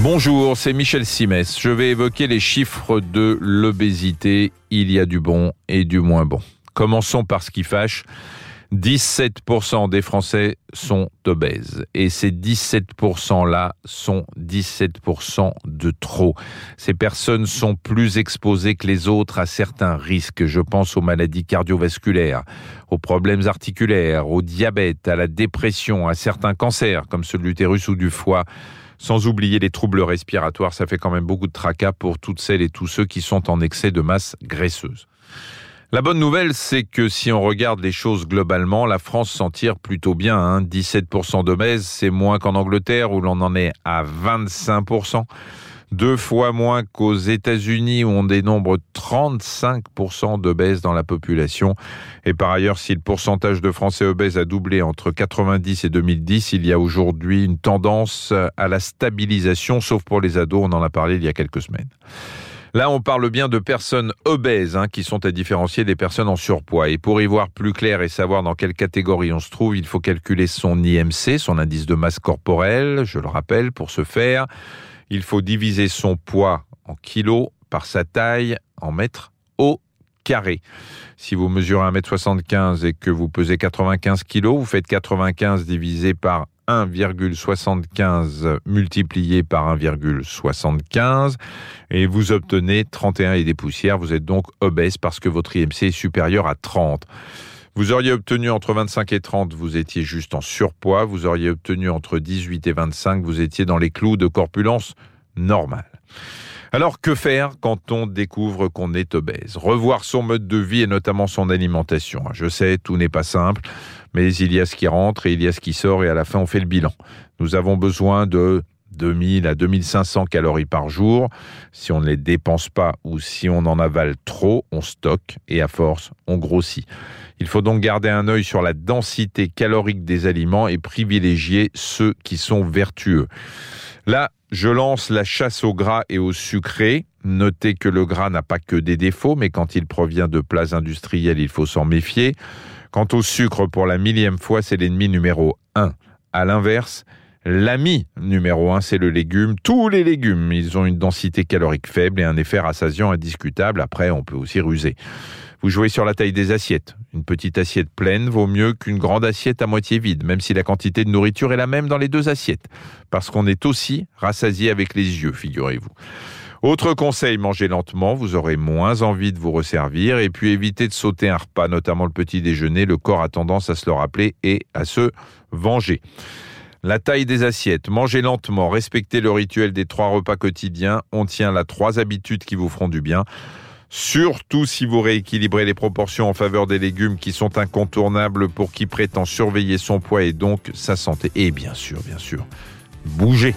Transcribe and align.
Bonjour, 0.00 0.56
c'est 0.56 0.72
Michel 0.72 1.04
Simès. 1.04 1.58
Je 1.58 1.70
vais 1.70 1.90
évoquer 1.90 2.28
les 2.28 2.38
chiffres 2.38 3.00
de 3.00 3.36
l'obésité. 3.40 4.52
Il 4.70 4.92
y 4.92 5.00
a 5.00 5.06
du 5.06 5.18
bon 5.18 5.52
et 5.66 5.84
du 5.84 5.98
moins 5.98 6.24
bon. 6.24 6.38
Commençons 6.72 7.24
par 7.24 7.42
ce 7.42 7.50
qui 7.50 7.64
fâche. 7.64 8.04
17% 8.72 9.90
des 9.90 10.00
Français 10.00 10.56
sont 10.72 11.10
obèses. 11.26 11.84
Et 11.94 12.10
ces 12.10 12.30
17%-là 12.30 13.74
sont 13.84 14.24
17% 14.38 15.52
de 15.64 15.92
trop. 15.98 16.36
Ces 16.76 16.94
personnes 16.94 17.46
sont 17.46 17.74
plus 17.74 18.18
exposées 18.18 18.76
que 18.76 18.86
les 18.86 19.08
autres 19.08 19.40
à 19.40 19.46
certains 19.46 19.96
risques. 19.96 20.46
Je 20.46 20.60
pense 20.60 20.96
aux 20.96 21.00
maladies 21.00 21.44
cardiovasculaires, 21.44 22.44
aux 22.88 22.98
problèmes 22.98 23.48
articulaires, 23.48 24.28
au 24.28 24.42
diabète, 24.42 25.08
à 25.08 25.16
la 25.16 25.26
dépression, 25.26 26.06
à 26.06 26.14
certains 26.14 26.54
cancers 26.54 27.08
comme 27.08 27.24
ceux 27.24 27.38
de 27.38 27.42
l'utérus 27.42 27.88
ou 27.88 27.96
du 27.96 28.10
foie. 28.10 28.44
Sans 28.98 29.26
oublier 29.26 29.58
les 29.58 29.70
troubles 29.70 30.02
respiratoires, 30.02 30.74
ça 30.74 30.86
fait 30.86 30.98
quand 30.98 31.10
même 31.10 31.24
beaucoup 31.24 31.46
de 31.46 31.52
tracas 31.52 31.92
pour 31.92 32.18
toutes 32.18 32.40
celles 32.40 32.62
et 32.62 32.68
tous 32.68 32.86
ceux 32.86 33.04
qui 33.04 33.22
sont 33.22 33.48
en 33.48 33.60
excès 33.60 33.90
de 33.90 34.00
masse 34.00 34.36
graisseuse. 34.42 35.06
La 35.90 36.02
bonne 36.02 36.18
nouvelle, 36.18 36.52
c'est 36.52 36.82
que 36.82 37.08
si 37.08 37.32
on 37.32 37.40
regarde 37.40 37.80
les 37.80 37.92
choses 37.92 38.26
globalement, 38.26 38.84
la 38.84 38.98
France 38.98 39.30
s'en 39.30 39.50
tire 39.50 39.78
plutôt 39.78 40.14
bien. 40.14 40.36
Hein. 40.36 40.60
17% 40.60 41.44
d'obèses, 41.44 41.86
c'est 41.86 42.10
moins 42.10 42.38
qu'en 42.38 42.56
Angleterre 42.56 43.12
où 43.12 43.22
l'on 43.22 43.40
en 43.40 43.54
est 43.56 43.72
à 43.86 44.04
25% 44.04 45.24
deux 45.92 46.16
fois 46.16 46.52
moins 46.52 46.82
qu'aux 46.84 47.14
États-Unis 47.14 48.04
où 48.04 48.08
on 48.08 48.24
dénombre 48.24 48.78
35% 48.94 50.40
d'obèses 50.40 50.80
dans 50.80 50.92
la 50.92 51.04
population. 51.04 51.74
Et 52.24 52.34
par 52.34 52.50
ailleurs, 52.50 52.78
si 52.78 52.94
le 52.94 53.00
pourcentage 53.00 53.60
de 53.60 53.72
Français 53.72 54.04
obèses 54.04 54.38
a 54.38 54.44
doublé 54.44 54.82
entre 54.82 55.10
90 55.10 55.84
et 55.84 55.88
2010, 55.88 56.52
il 56.52 56.66
y 56.66 56.72
a 56.72 56.78
aujourd'hui 56.78 57.44
une 57.44 57.58
tendance 57.58 58.32
à 58.56 58.68
la 58.68 58.80
stabilisation, 58.80 59.80
sauf 59.80 60.02
pour 60.02 60.20
les 60.20 60.38
ados, 60.38 60.68
on 60.68 60.72
en 60.72 60.82
a 60.82 60.90
parlé 60.90 61.16
il 61.16 61.24
y 61.24 61.28
a 61.28 61.32
quelques 61.32 61.62
semaines. 61.62 61.88
Là, 62.74 62.90
on 62.90 63.00
parle 63.00 63.30
bien 63.30 63.48
de 63.48 63.58
personnes 63.58 64.12
obèses, 64.26 64.76
hein, 64.76 64.88
qui 64.88 65.02
sont 65.02 65.24
à 65.24 65.30
différencier 65.30 65.84
des 65.84 65.96
personnes 65.96 66.28
en 66.28 66.36
surpoids. 66.36 66.90
Et 66.90 66.98
pour 66.98 67.20
y 67.22 67.26
voir 67.26 67.48
plus 67.48 67.72
clair 67.72 68.02
et 68.02 68.08
savoir 68.08 68.42
dans 68.42 68.54
quelle 68.54 68.74
catégorie 68.74 69.32
on 69.32 69.40
se 69.40 69.48
trouve, 69.48 69.76
il 69.76 69.86
faut 69.86 70.00
calculer 70.00 70.46
son 70.46 70.82
IMC, 70.82 71.38
son 71.38 71.58
indice 71.58 71.86
de 71.86 71.94
masse 71.94 72.18
corporelle, 72.18 73.04
je 73.04 73.18
le 73.18 73.28
rappelle, 73.28 73.72
pour 73.72 73.90
ce 73.90 74.04
faire 74.04 74.46
il 75.10 75.22
faut 75.22 75.40
diviser 75.40 75.88
son 75.88 76.16
poids 76.16 76.64
en 76.84 76.94
kilos 76.94 77.48
par 77.70 77.86
sa 77.86 78.04
taille 78.04 78.56
en 78.80 78.92
mètres 78.92 79.32
au 79.58 79.80
carré. 80.24 80.60
Si 81.16 81.34
vous 81.34 81.48
mesurez 81.48 81.90
1m75 81.90 82.84
et 82.84 82.92
que 82.92 83.10
vous 83.10 83.28
pesez 83.28 83.56
95 83.56 84.24
kg, 84.24 84.46
vous 84.46 84.64
faites 84.64 84.86
95 84.86 85.64
divisé 85.64 86.14
par 86.14 86.46
1,75 86.68 88.58
multiplié 88.66 89.42
par 89.42 89.74
1,75 89.76 91.36
et 91.90 92.06
vous 92.06 92.30
obtenez 92.30 92.84
31 92.84 93.32
et 93.34 93.44
des 93.44 93.54
poussières. 93.54 93.98
Vous 93.98 94.12
êtes 94.12 94.24
donc 94.24 94.44
obèse 94.60 94.98
parce 94.98 95.18
que 95.18 95.30
votre 95.30 95.56
IMC 95.56 95.84
est 95.84 95.90
supérieur 95.90 96.46
à 96.46 96.54
30. 96.54 97.04
Vous 97.78 97.92
auriez 97.92 98.10
obtenu 98.10 98.50
entre 98.50 98.74
25 98.74 99.12
et 99.12 99.20
30, 99.20 99.54
vous 99.54 99.76
étiez 99.76 100.02
juste 100.02 100.34
en 100.34 100.40
surpoids. 100.40 101.04
Vous 101.04 101.26
auriez 101.26 101.50
obtenu 101.50 101.88
entre 101.90 102.18
18 102.18 102.66
et 102.66 102.72
25, 102.72 103.24
vous 103.24 103.40
étiez 103.40 103.66
dans 103.66 103.78
les 103.78 103.90
clous 103.90 104.16
de 104.16 104.26
corpulence 104.26 104.94
normale. 105.36 105.88
Alors 106.72 107.00
que 107.00 107.14
faire 107.14 107.50
quand 107.60 107.92
on 107.92 108.08
découvre 108.08 108.66
qu'on 108.66 108.94
est 108.94 109.14
obèse? 109.14 109.56
Revoir 109.56 110.02
son 110.02 110.22
mode 110.22 110.48
de 110.48 110.56
vie 110.56 110.82
et 110.82 110.86
notamment 110.88 111.28
son 111.28 111.50
alimentation. 111.50 112.24
Je 112.32 112.48
sais, 112.48 112.78
tout 112.78 112.96
n'est 112.96 113.08
pas 113.08 113.22
simple, 113.22 113.62
mais 114.12 114.34
il 114.34 114.52
y 114.52 114.58
a 114.58 114.66
ce 114.66 114.74
qui 114.74 114.88
rentre 114.88 115.26
et 115.26 115.32
il 115.34 115.40
y 115.40 115.46
a 115.46 115.52
ce 115.52 115.60
qui 115.60 115.72
sort 115.72 116.02
et 116.02 116.08
à 116.08 116.14
la 116.14 116.24
fin 116.24 116.40
on 116.40 116.46
fait 116.46 116.58
le 116.58 116.66
bilan. 116.66 116.92
Nous 117.38 117.54
avons 117.54 117.76
besoin 117.76 118.26
de 118.26 118.64
2000 118.98 119.46
à 119.46 119.54
2500 119.54 120.26
calories 120.26 120.66
par 120.66 120.88
jour. 120.88 121.30
Si 121.72 121.92
on 121.92 122.00
ne 122.00 122.06
les 122.06 122.16
dépense 122.16 122.68
pas 122.68 122.92
ou 123.04 123.18
si 123.18 123.48
on 123.48 123.58
en 123.58 123.78
avale 123.78 124.14
trop, 124.24 124.64
on 124.72 124.82
stocke 124.82 125.38
et 125.48 125.62
à 125.62 125.68
force, 125.68 126.10
on 126.26 126.36
grossit. 126.36 126.86
Il 127.40 127.46
faut 127.46 127.62
donc 127.62 127.80
garder 127.80 128.08
un 128.08 128.28
œil 128.28 128.44
sur 128.44 128.60
la 128.60 128.72
densité 128.72 129.48
calorique 129.48 130.04
des 130.04 130.26
aliments 130.26 130.68
et 130.68 130.76
privilégier 130.76 131.70
ceux 131.74 132.14
qui 132.24 132.36
sont 132.36 132.64
vertueux. 132.64 133.28
Là, 134.06 134.30
je 134.50 134.68
lance 134.68 135.10
la 135.10 135.24
chasse 135.24 135.62
au 135.62 135.74
gras 135.74 136.02
et 136.08 136.18
au 136.18 136.32
sucré. 136.32 137.06
Notez 137.24 137.74
que 137.74 137.88
le 137.88 138.06
gras 138.06 138.30
n'a 138.30 138.42
pas 138.42 138.58
que 138.58 138.76
des 138.76 138.96
défauts, 138.96 139.36
mais 139.36 139.50
quand 139.50 139.74
il 139.74 139.86
provient 139.86 140.28
de 140.28 140.40
plats 140.40 140.74
industriels, 140.74 141.38
il 141.38 141.48
faut 141.48 141.66
s'en 141.66 141.84
méfier. 141.84 142.34
Quant 142.90 143.06
au 143.12 143.22
sucre, 143.22 143.66
pour 143.66 143.86
la 143.86 143.98
millième 143.98 144.38
fois, 144.38 144.62
c'est 144.62 144.78
l'ennemi 144.78 145.08
numéro 145.08 145.58
un. 145.74 145.92
À 146.32 146.44
l'inverse, 146.44 147.04
L'ami 147.44 148.06
numéro 148.20 148.72
un, 148.72 148.80
c'est 148.80 148.98
le 148.98 149.10
légume. 149.10 149.54
Tous 149.62 149.88
les 149.88 150.04
légumes, 150.04 150.52
ils 150.52 150.76
ont 150.76 150.84
une 150.84 150.98
densité 150.98 151.44
calorique 151.44 151.86
faible 151.86 152.20
et 152.20 152.24
un 152.24 152.36
effet 152.36 152.60
rassasiant 152.60 153.10
indiscutable. 153.10 153.80
Après, 153.80 154.10
on 154.10 154.24
peut 154.24 154.36
aussi 154.36 154.60
ruser. 154.60 154.96
Vous 155.62 155.70
jouez 155.70 155.88
sur 155.88 156.04
la 156.04 156.14
taille 156.14 156.32
des 156.32 156.52
assiettes. 156.52 156.96
Une 157.12 157.24
petite 157.24 157.58
assiette 157.58 157.88
pleine 157.90 158.28
vaut 158.28 158.46
mieux 158.46 158.74
qu'une 158.74 158.98
grande 158.98 159.24
assiette 159.24 159.60
à 159.62 159.66
moitié 159.66 159.98
vide, 159.98 160.24
même 160.24 160.40
si 160.40 160.54
la 160.54 160.62
quantité 160.62 161.04
de 161.04 161.10
nourriture 161.10 161.52
est 161.52 161.56
la 161.56 161.66
même 161.66 161.88
dans 161.88 161.98
les 161.98 162.08
deux 162.08 162.28
assiettes. 162.28 162.66
Parce 163.10 163.30
qu'on 163.30 163.46
est 163.46 163.66
aussi 163.66 164.06
rassasié 164.16 164.70
avec 164.70 164.94
les 164.94 165.22
yeux, 165.22 165.32
figurez-vous. 165.32 165.90
Autre 166.62 166.94
conseil, 166.94 167.38
mangez 167.38 167.68
lentement, 167.68 168.14
vous 168.14 168.34
aurez 168.34 168.56
moins 168.56 169.02
envie 169.02 169.32
de 169.32 169.38
vous 169.38 169.52
resservir 169.52 170.18
et 170.18 170.28
puis 170.28 170.50
évitez 170.50 170.88
de 170.88 170.92
sauter 170.92 171.28
un 171.28 171.36
repas, 171.36 171.68
notamment 171.68 172.04
le 172.04 172.10
petit 172.10 172.42
déjeuner, 172.42 172.84
le 172.84 172.96
corps 172.96 173.22
a 173.22 173.28
tendance 173.28 173.70
à 173.70 173.76
se 173.76 173.86
le 173.86 173.92
rappeler 173.92 174.34
et 174.42 174.60
à 174.74 174.84
se 174.84 175.10
venger. 175.52 176.02
La 176.84 177.00
taille 177.00 177.26
des 177.26 177.42
assiettes, 177.42 177.88
mangez 177.88 178.22
lentement, 178.22 178.68
respectez 178.68 179.20
le 179.20 179.32
rituel 179.32 179.72
des 179.72 179.84
trois 179.84 180.10
repas 180.10 180.36
quotidiens, 180.36 181.02
on 181.10 181.26
tient 181.26 181.50
là 181.50 181.64
trois 181.64 181.98
habitudes 181.98 182.44
qui 182.44 182.54
vous 182.54 182.68
feront 182.68 182.88
du 182.88 183.00
bien. 183.00 183.24
Surtout 183.90 184.64
si 184.64 184.86
vous 184.86 185.00
rééquilibrez 185.00 185.64
les 185.64 185.74
proportions 185.74 186.28
en 186.28 186.34
faveur 186.34 186.68
des 186.68 186.78
légumes 186.78 187.16
qui 187.16 187.32
sont 187.32 187.58
incontournables 187.58 188.48
pour 188.48 188.70
qui 188.70 188.86
prétend 188.86 189.24
surveiller 189.24 189.76
son 189.76 189.98
poids 189.98 190.22
et 190.22 190.32
donc 190.32 190.70
sa 190.72 190.94
santé. 190.94 191.32
Et 191.34 191.50
bien 191.50 191.74
sûr, 191.74 192.00
bien 192.04 192.18
sûr, 192.18 192.46
bougez. 193.04 193.56